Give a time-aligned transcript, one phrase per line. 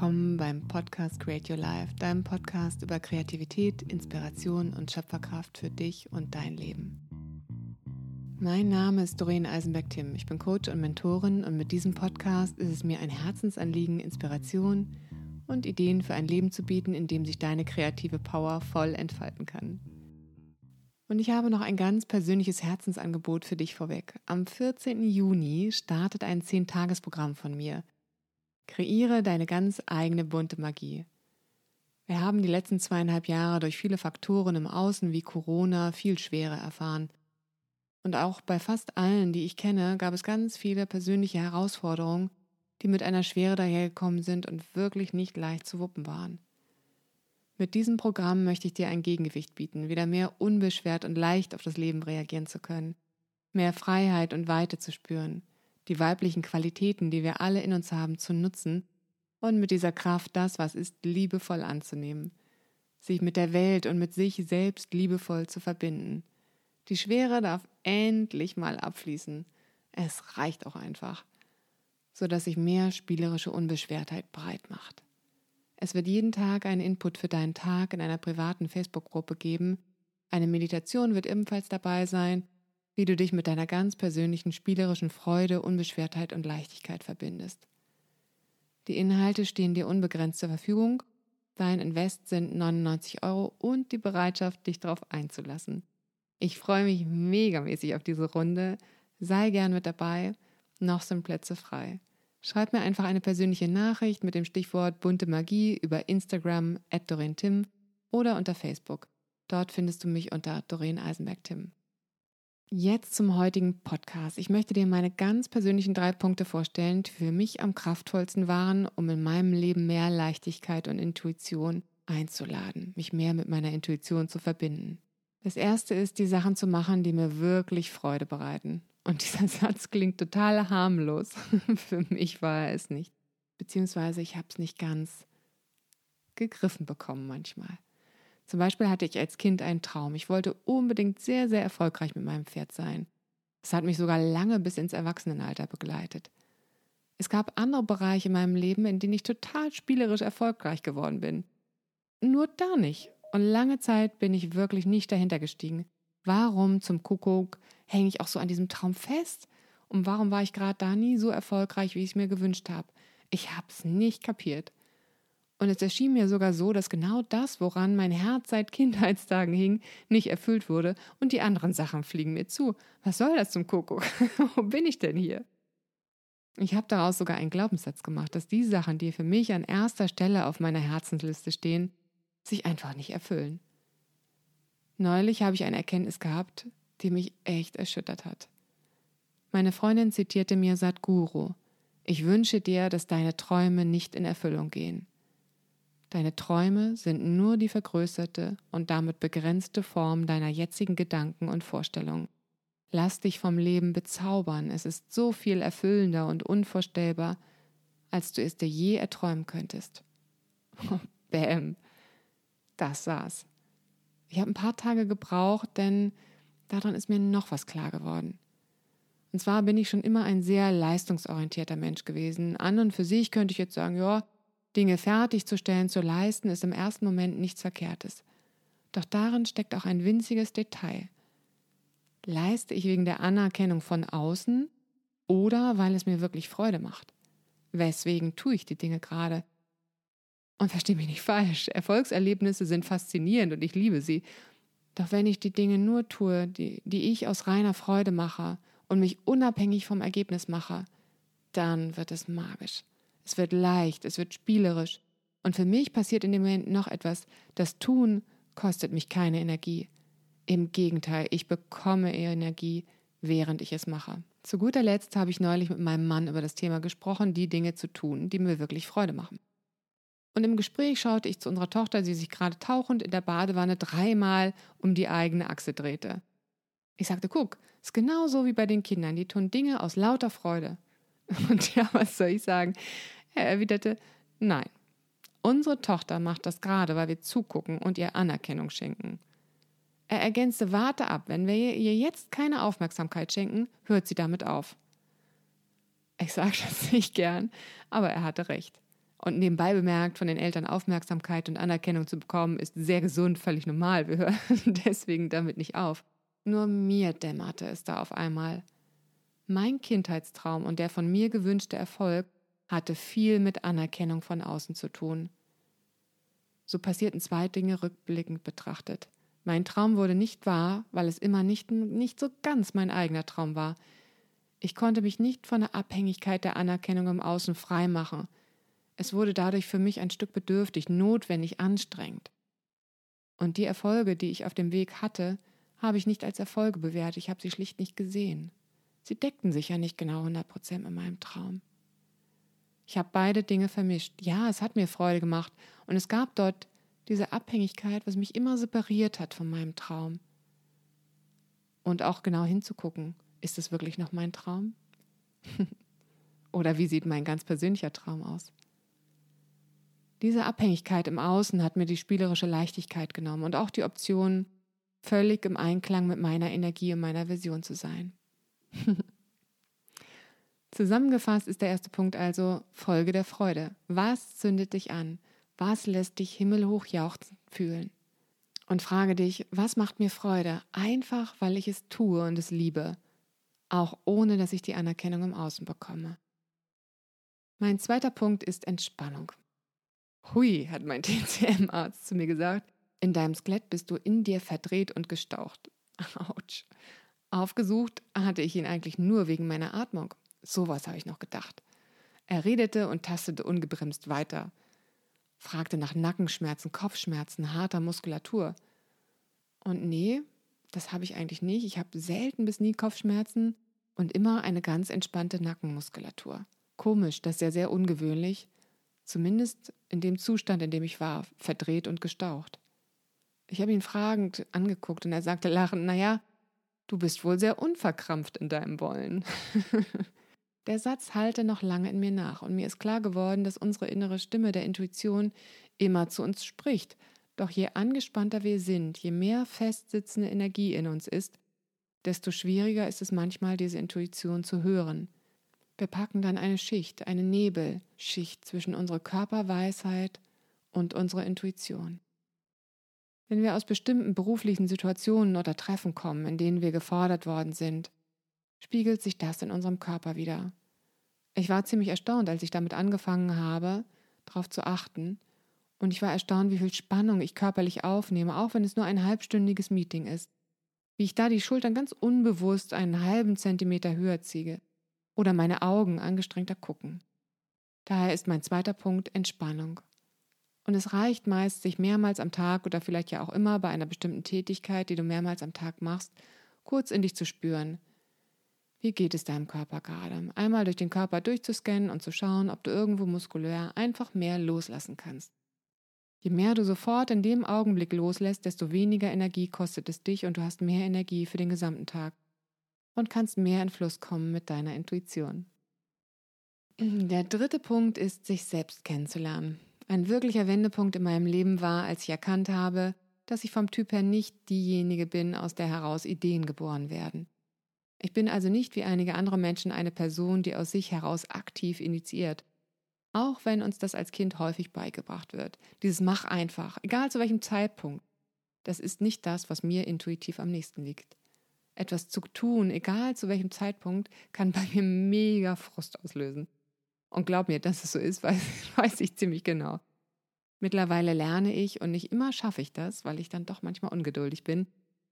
[0.00, 6.12] willkommen beim Podcast Create Your Life, deinem Podcast über Kreativität, Inspiration und Schöpferkraft für dich
[6.12, 7.00] und dein Leben.
[8.38, 10.14] Mein Name ist Doreen Eisenberg-Tim.
[10.14, 14.96] Ich bin Coach und Mentorin und mit diesem Podcast ist es mir ein Herzensanliegen, Inspiration
[15.48, 19.46] und Ideen für ein Leben zu bieten, in dem sich deine kreative Power voll entfalten
[19.46, 19.80] kann.
[21.08, 24.14] Und ich habe noch ein ganz persönliches Herzensangebot für dich vorweg.
[24.26, 25.02] Am 14.
[25.02, 27.82] Juni startet ein 10-Tages-Programm von mir–
[28.68, 31.04] Kreiere deine ganz eigene bunte Magie.
[32.06, 36.56] Wir haben die letzten zweieinhalb Jahre durch viele Faktoren im Außen wie Corona viel Schwere
[36.56, 37.10] erfahren.
[38.04, 42.30] Und auch bei fast allen, die ich kenne, gab es ganz viele persönliche Herausforderungen,
[42.82, 46.38] die mit einer Schwere dahergekommen sind und wirklich nicht leicht zu wuppen waren.
[47.56, 51.62] Mit diesem Programm möchte ich dir ein Gegengewicht bieten, wieder mehr unbeschwert und leicht auf
[51.62, 52.94] das Leben reagieren zu können,
[53.52, 55.42] mehr Freiheit und Weite zu spüren,
[55.88, 58.86] die weiblichen Qualitäten, die wir alle in uns haben, zu nutzen
[59.40, 62.32] und mit dieser Kraft das, was ist, liebevoll anzunehmen,
[63.00, 66.22] sich mit der Welt und mit sich selbst liebevoll zu verbinden.
[66.88, 69.46] Die Schwere darf endlich mal abfließen.
[69.92, 71.24] Es reicht auch einfach,
[72.12, 75.02] so dass sich mehr spielerische Unbeschwertheit breit macht.
[75.76, 79.78] Es wird jeden Tag einen Input für deinen Tag in einer privaten Facebook-Gruppe geben.
[80.30, 82.44] Eine Meditation wird ebenfalls dabei sein
[82.98, 87.68] wie du dich mit deiner ganz persönlichen spielerischen Freude, Unbeschwertheit und Leichtigkeit verbindest.
[88.88, 91.04] Die Inhalte stehen dir unbegrenzt zur Verfügung.
[91.54, 95.84] Dein Invest sind 99 Euro und die Bereitschaft, dich darauf einzulassen.
[96.40, 98.78] Ich freue mich megamäßig auf diese Runde.
[99.20, 100.32] Sei gern mit dabei.
[100.80, 102.00] Noch sind Plätze frei.
[102.40, 107.36] Schreib mir einfach eine persönliche Nachricht mit dem Stichwort bunte Magie über Instagram at Doreen
[107.36, 107.66] Tim
[108.10, 109.06] oder unter Facebook.
[109.46, 111.70] Dort findest du mich unter Doreen Eisenberg Tim.
[112.70, 114.36] Jetzt zum heutigen Podcast.
[114.36, 118.86] Ich möchte dir meine ganz persönlichen drei Punkte vorstellen, die für mich am kraftvollsten waren,
[118.94, 124.38] um in meinem Leben mehr Leichtigkeit und Intuition einzuladen, mich mehr mit meiner Intuition zu
[124.38, 124.98] verbinden.
[125.42, 128.82] Das erste ist, die Sachen zu machen, die mir wirklich Freude bereiten.
[129.02, 131.30] Und dieser Satz klingt total harmlos.
[131.76, 133.14] für mich war er es nicht.
[133.56, 135.24] Beziehungsweise ich habe es nicht ganz
[136.34, 137.78] gegriffen bekommen manchmal.
[138.48, 140.14] Zum Beispiel hatte ich als Kind einen Traum.
[140.14, 143.06] Ich wollte unbedingt sehr, sehr erfolgreich mit meinem Pferd sein.
[143.60, 146.30] Das hat mich sogar lange bis ins Erwachsenenalter begleitet.
[147.18, 151.44] Es gab andere Bereiche in meinem Leben, in denen ich total spielerisch erfolgreich geworden bin.
[152.22, 153.10] Nur da nicht.
[153.32, 155.84] Und lange Zeit bin ich wirklich nicht dahinter gestiegen.
[156.24, 159.46] Warum zum Kuckuck hänge ich auch so an diesem Traum fest?
[159.88, 162.88] Und warum war ich gerade da nie so erfolgreich, wie ich es mir gewünscht habe?
[163.28, 164.72] Ich habe es nicht kapiert.
[165.58, 169.80] Und es erschien mir sogar so, dass genau das, woran mein Herz seit Kindheitstagen hing,
[170.08, 172.76] nicht erfüllt wurde und die anderen Sachen fliegen mir zu.
[173.02, 174.04] Was soll das zum Kuckuck?
[174.54, 175.44] Wo bin ich denn hier?
[176.56, 180.08] Ich habe daraus sogar einen Glaubenssatz gemacht, dass die Sachen, die für mich an erster
[180.08, 181.92] Stelle auf meiner Herzensliste stehen,
[182.42, 183.60] sich einfach nicht erfüllen.
[184.96, 186.66] Neulich habe ich eine Erkenntnis gehabt,
[187.00, 188.48] die mich echt erschüttert hat.
[189.52, 191.50] Meine Freundin zitierte mir Sadhguru:
[192.04, 195.06] Ich wünsche dir, dass deine Träume nicht in Erfüllung gehen.
[196.10, 202.28] Deine Träume sind nur die vergrößerte und damit begrenzte Form deiner jetzigen Gedanken und Vorstellungen.
[202.90, 207.36] Lass dich vom Leben bezaubern, es ist so viel erfüllender und unvorstellbar,
[208.10, 210.02] als du es dir je erträumen könntest.
[211.30, 211.76] Bäm,
[212.78, 213.44] das saß.
[214.30, 216.12] Ich habe ein paar Tage gebraucht, denn
[216.68, 218.38] daran ist mir noch was klar geworden.
[219.32, 222.56] Und zwar bin ich schon immer ein sehr leistungsorientierter Mensch gewesen.
[222.56, 224.24] An und für sich könnte ich jetzt sagen, ja,
[224.78, 228.22] Dinge fertigzustellen, zu leisten, ist im ersten Moment nichts Verkehrtes.
[228.92, 231.08] Doch darin steckt auch ein winziges Detail.
[232.24, 234.70] Leiste ich wegen der Anerkennung von außen
[235.26, 237.12] oder weil es mir wirklich Freude macht?
[237.72, 239.42] Weswegen tue ich die Dinge gerade?
[240.58, 244.22] Und verstehe mich nicht falsch, Erfolgserlebnisse sind faszinierend und ich liebe sie.
[244.94, 248.58] Doch wenn ich die Dinge nur tue, die, die ich aus reiner Freude mache
[248.88, 250.84] und mich unabhängig vom Ergebnis mache,
[251.50, 252.84] dann wird es magisch.
[253.28, 255.02] Es wird leicht, es wird spielerisch.
[255.42, 257.26] Und für mich passiert in dem Moment noch etwas.
[257.54, 258.22] Das Tun
[258.54, 259.88] kostet mich keine Energie.
[260.46, 262.86] Im Gegenteil, ich bekomme Energie,
[263.20, 264.22] während ich es mache.
[264.42, 267.74] Zu guter Letzt habe ich neulich mit meinem Mann über das Thema gesprochen, die Dinge
[267.74, 269.38] zu tun, die mir wirklich Freude machen.
[270.34, 273.76] Und im Gespräch schaute ich zu unserer Tochter, die sich gerade tauchend in der Badewanne
[273.76, 276.22] dreimal um die eigene Achse drehte.
[276.96, 280.78] Ich sagte, guck, ist genauso wie bei den Kindern, die tun Dinge aus lauter Freude.
[281.50, 282.72] Und ja, was soll ich sagen?
[283.34, 283.96] Er erwiderte,
[284.38, 284.68] nein,
[285.42, 289.18] unsere Tochter macht das gerade, weil wir zugucken und ihr Anerkennung schenken.
[290.08, 294.74] Er ergänzte, warte ab, wenn wir ihr jetzt keine Aufmerksamkeit schenken, hört sie damit auf.
[296.18, 297.50] Ich sage das nicht gern,
[297.90, 298.80] aber er hatte recht.
[299.18, 303.66] Und nebenbei bemerkt, von den Eltern Aufmerksamkeit und Anerkennung zu bekommen, ist sehr gesund, völlig
[303.66, 304.08] normal.
[304.08, 304.38] Wir hören
[304.84, 306.04] deswegen damit nicht auf.
[306.44, 308.62] Nur mir dämmerte es da auf einmal.
[309.46, 312.26] Mein Kindheitstraum und der von mir gewünschte Erfolg
[312.68, 315.30] hatte viel mit Anerkennung von außen zu tun.
[316.66, 319.08] So passierten zwei Dinge rückblickend betrachtet.
[319.44, 323.54] Mein Traum wurde nicht wahr, weil es immer nicht, nicht so ganz mein eigener Traum
[323.54, 323.76] war.
[324.60, 328.28] Ich konnte mich nicht von der Abhängigkeit der Anerkennung im Außen frei machen.
[328.96, 332.30] Es wurde dadurch für mich ein Stück bedürftig, notwendig, anstrengend.
[333.38, 335.38] Und die Erfolge, die ich auf dem Weg hatte,
[335.78, 338.50] habe ich nicht als Erfolge bewertet, ich habe sie schlicht nicht gesehen.
[339.02, 341.62] Sie deckten sich ja nicht genau 100 Prozent mit meinem Traum.
[342.88, 344.14] Ich habe beide Dinge vermischt.
[344.18, 345.52] Ja, es hat mir Freude gemacht
[345.86, 346.68] und es gab dort
[347.08, 350.20] diese Abhängigkeit, was mich immer separiert hat von meinem Traum.
[351.82, 354.74] Und auch genau hinzugucken, ist es wirklich noch mein Traum?
[356.52, 358.52] Oder wie sieht mein ganz persönlicher Traum aus?
[360.22, 364.46] Diese Abhängigkeit im Außen hat mir die spielerische Leichtigkeit genommen und auch die Option,
[365.02, 368.14] völlig im Einklang mit meiner Energie und meiner Vision zu sein.
[370.78, 373.74] Zusammengefasst ist der erste Punkt also Folge der Freude.
[373.88, 375.18] Was zündet dich an?
[375.56, 377.90] Was lässt dich himmelhoch jauchzend fühlen?
[378.66, 380.62] Und frage dich, was macht mir Freude?
[380.70, 382.96] Einfach, weil ich es tue und es liebe,
[383.68, 386.16] auch ohne dass ich die Anerkennung im Außen bekomme.
[387.58, 389.32] Mein zweiter Punkt ist Entspannung.
[390.32, 394.92] Hui, hat mein TCM-Arzt zu mir gesagt, in deinem Skelett bist du in dir verdreht
[394.92, 395.72] und gestaucht.
[396.14, 396.66] Autsch.
[397.32, 400.14] Aufgesucht hatte ich ihn eigentlich nur wegen meiner Atmung.
[400.42, 401.62] Sowas habe ich noch gedacht.
[402.26, 404.50] Er redete und tastete ungebremst weiter
[405.38, 408.54] fragte nach Nackenschmerzen, Kopfschmerzen, harter Muskulatur.
[409.60, 410.20] Und nee,
[410.72, 411.64] das habe ich eigentlich nicht.
[411.64, 413.54] Ich habe selten bis nie Kopfschmerzen
[413.94, 416.44] und immer eine ganz entspannte Nackenmuskulatur.
[416.76, 418.48] Komisch, das ist ja sehr ungewöhnlich,
[419.04, 422.58] zumindest in dem Zustand, in dem ich war, verdreht und gestaucht.
[423.48, 426.20] Ich habe ihn fragend angeguckt und er sagte lachend, naja,
[426.86, 429.24] du bist wohl sehr unverkrampft in deinem Wollen.
[430.68, 433.86] Der Satz halte noch lange in mir nach und mir ist klar geworden, dass unsere
[433.86, 435.32] innere Stimme der Intuition
[435.78, 436.98] immer zu uns spricht.
[437.36, 441.38] Doch je angespannter wir sind, je mehr festsitzende Energie in uns ist,
[442.04, 445.08] desto schwieriger ist es manchmal, diese Intuition zu hören.
[445.78, 450.20] Wir packen dann eine Schicht, eine Nebelschicht zwischen unserer Körperweisheit
[450.70, 451.98] und unserer Intuition.
[453.28, 457.90] Wenn wir aus bestimmten beruflichen Situationen oder Treffen kommen, in denen wir gefordert worden sind,
[458.60, 460.52] spiegelt sich das in unserem Körper wieder.
[461.34, 463.84] Ich war ziemlich erstaunt, als ich damit angefangen habe,
[464.24, 465.20] darauf zu achten.
[465.78, 469.04] Und ich war erstaunt, wie viel Spannung ich körperlich aufnehme, auch wenn es nur ein
[469.04, 470.30] halbstündiges Meeting ist.
[470.96, 474.60] Wie ich da die Schultern ganz unbewusst einen halben Zentimeter höher ziehe.
[475.14, 477.02] Oder meine Augen angestrengter gucken.
[477.84, 479.80] Daher ist mein zweiter Punkt Entspannung.
[480.64, 483.86] Und es reicht meist, sich mehrmals am Tag oder vielleicht ja auch immer bei einer
[483.86, 486.12] bestimmten Tätigkeit, die du mehrmals am Tag machst,
[486.64, 487.78] kurz in dich zu spüren,
[488.80, 490.30] wie geht es deinem Körper gerade?
[490.34, 494.96] Einmal durch den Körper durchzuscannen und zu schauen, ob du irgendwo muskulär einfach mehr loslassen
[494.96, 495.32] kannst.
[496.20, 500.36] Je mehr du sofort in dem Augenblick loslässt, desto weniger Energie kostet es dich und
[500.36, 502.14] du hast mehr Energie für den gesamten Tag
[502.94, 505.46] und kannst mehr in Fluss kommen mit deiner Intuition.
[506.80, 509.58] Der dritte Punkt ist, sich selbst kennenzulernen.
[509.88, 512.94] Ein wirklicher Wendepunkt in meinem Leben war, als ich erkannt habe,
[513.26, 517.28] dass ich vom Typ her nicht diejenige bin, aus der heraus Ideen geboren werden.
[518.00, 521.80] Ich bin also nicht wie einige andere Menschen eine Person, die aus sich heraus aktiv
[521.80, 522.44] initiiert.
[523.12, 525.58] Auch wenn uns das als Kind häufig beigebracht wird.
[525.82, 528.04] Dieses Mach einfach, egal zu welchem Zeitpunkt.
[528.64, 531.16] Das ist nicht das, was mir intuitiv am nächsten liegt.
[531.74, 536.48] Etwas zu tun, egal zu welchem Zeitpunkt, kann bei mir mega Frust auslösen.
[537.08, 538.40] Und glaub mir, dass es so ist, weiß,
[538.76, 539.80] weiß ich ziemlich genau.
[540.60, 544.44] Mittlerweile lerne ich und nicht immer schaffe ich das, weil ich dann doch manchmal ungeduldig
[544.44, 544.66] bin,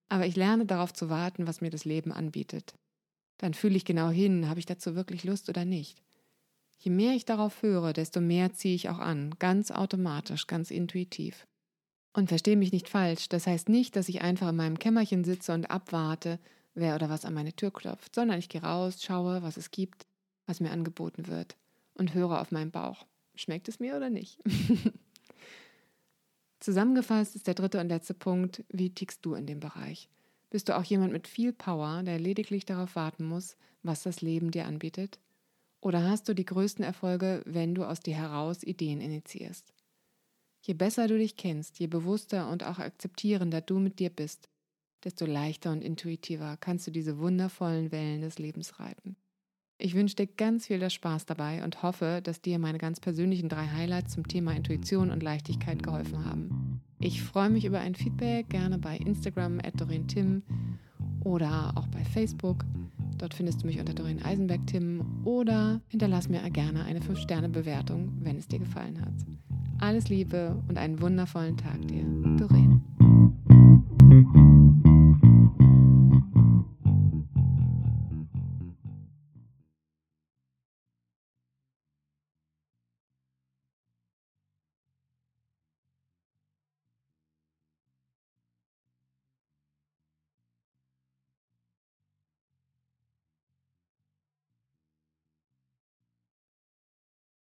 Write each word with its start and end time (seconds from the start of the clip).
aber 0.08 0.26
ich 0.26 0.36
lerne 0.36 0.66
darauf 0.66 0.92
zu 0.92 1.08
warten, 1.08 1.46
was 1.46 1.60
mir 1.60 1.70
das 1.70 1.84
Leben 1.84 2.12
anbietet. 2.12 2.74
Dann 3.38 3.54
fühle 3.54 3.76
ich 3.76 3.84
genau 3.84 4.08
hin, 4.08 4.48
habe 4.48 4.60
ich 4.60 4.66
dazu 4.66 4.94
wirklich 4.94 5.24
Lust 5.24 5.48
oder 5.48 5.64
nicht. 5.64 6.02
Je 6.78 6.90
mehr 6.90 7.14
ich 7.14 7.24
darauf 7.24 7.62
höre, 7.62 7.92
desto 7.92 8.20
mehr 8.20 8.52
ziehe 8.52 8.74
ich 8.74 8.88
auch 8.88 8.98
an, 8.98 9.34
ganz 9.38 9.70
automatisch, 9.70 10.46
ganz 10.46 10.70
intuitiv. 10.70 11.46
Und 12.12 12.28
verstehe 12.28 12.56
mich 12.56 12.72
nicht 12.72 12.88
falsch, 12.88 13.28
das 13.28 13.46
heißt 13.46 13.68
nicht, 13.68 13.96
dass 13.96 14.08
ich 14.08 14.22
einfach 14.22 14.48
in 14.48 14.56
meinem 14.56 14.78
Kämmerchen 14.78 15.24
sitze 15.24 15.52
und 15.52 15.70
abwarte, 15.70 16.38
wer 16.74 16.94
oder 16.94 17.10
was 17.10 17.24
an 17.24 17.34
meine 17.34 17.54
Tür 17.54 17.70
klopft, 17.70 18.14
sondern 18.14 18.38
ich 18.38 18.48
gehe 18.48 18.62
raus, 18.62 19.02
schaue, 19.02 19.42
was 19.42 19.56
es 19.56 19.70
gibt, 19.70 20.06
was 20.46 20.60
mir 20.60 20.70
angeboten 20.70 21.26
wird 21.26 21.56
und 21.94 22.14
höre 22.14 22.40
auf 22.40 22.52
meinen 22.52 22.70
Bauch. 22.70 23.06
Schmeckt 23.34 23.68
es 23.68 23.80
mir 23.80 23.96
oder 23.96 24.08
nicht? 24.08 24.40
Zusammengefasst 26.66 27.36
ist 27.36 27.46
der 27.46 27.54
dritte 27.54 27.78
und 27.78 27.86
letzte 27.86 28.12
Punkt, 28.12 28.64
wie 28.70 28.92
tickst 28.92 29.24
du 29.24 29.34
in 29.34 29.46
dem 29.46 29.60
Bereich? 29.60 30.08
Bist 30.50 30.68
du 30.68 30.76
auch 30.76 30.82
jemand 30.82 31.12
mit 31.12 31.28
viel 31.28 31.52
Power, 31.52 32.02
der 32.02 32.18
lediglich 32.18 32.64
darauf 32.64 32.96
warten 32.96 33.24
muss, 33.24 33.56
was 33.84 34.02
das 34.02 34.20
Leben 34.20 34.50
dir 34.50 34.66
anbietet? 34.66 35.20
Oder 35.80 36.02
hast 36.02 36.28
du 36.28 36.34
die 36.34 36.44
größten 36.44 36.84
Erfolge, 36.84 37.40
wenn 37.46 37.76
du 37.76 37.84
aus 37.84 38.00
dir 38.00 38.16
heraus 38.16 38.64
Ideen 38.64 39.00
initiierst? 39.00 39.72
Je 40.60 40.74
besser 40.74 41.06
du 41.06 41.16
dich 41.16 41.36
kennst, 41.36 41.78
je 41.78 41.86
bewusster 41.86 42.50
und 42.50 42.64
auch 42.64 42.80
akzeptierender 42.80 43.60
du 43.60 43.78
mit 43.78 44.00
dir 44.00 44.10
bist, 44.10 44.48
desto 45.04 45.24
leichter 45.24 45.70
und 45.70 45.84
intuitiver 45.84 46.56
kannst 46.56 46.88
du 46.88 46.90
diese 46.90 47.18
wundervollen 47.18 47.92
Wellen 47.92 48.22
des 48.22 48.40
Lebens 48.40 48.80
reiten. 48.80 49.14
Ich 49.78 49.94
wünsche 49.94 50.16
dir 50.16 50.26
ganz 50.26 50.66
viel 50.66 50.88
Spaß 50.88 51.26
dabei 51.26 51.62
und 51.62 51.82
hoffe, 51.82 52.20
dass 52.22 52.40
dir 52.40 52.58
meine 52.58 52.78
ganz 52.78 52.98
persönlichen 52.98 53.50
drei 53.50 53.66
Highlights 53.66 54.14
zum 54.14 54.26
Thema 54.26 54.52
Intuition 54.52 55.10
und 55.10 55.22
Leichtigkeit 55.22 55.82
geholfen 55.82 56.24
haben. 56.24 56.80
Ich 56.98 57.22
freue 57.22 57.50
mich 57.50 57.66
über 57.66 57.80
ein 57.80 57.94
Feedback, 57.94 58.48
gerne 58.48 58.78
bei 58.78 58.96
Instagram 58.96 59.58
at 59.58 59.74
Tim 60.08 60.42
oder 61.24 61.72
auch 61.74 61.86
bei 61.88 62.02
Facebook. 62.04 62.64
Dort 63.18 63.34
findest 63.34 63.62
du 63.62 63.66
mich 63.66 63.78
unter 63.78 63.92
Doreen 63.92 64.22
Eisenberg 64.22 64.66
Tim 64.66 65.02
oder 65.24 65.82
hinterlass 65.88 66.28
mir 66.28 66.40
gerne 66.50 66.84
eine 66.84 67.00
5-Sterne-Bewertung, 67.00 68.12
wenn 68.20 68.36
es 68.36 68.48
dir 68.48 68.60
gefallen 68.60 69.00
hat. 69.00 69.12
Alles 69.78 70.08
Liebe 70.08 70.62
und 70.68 70.78
einen 70.78 71.02
wundervollen 71.02 71.56
Tag 71.58 71.86
dir. 71.86 72.04
Doreen. 72.38 72.75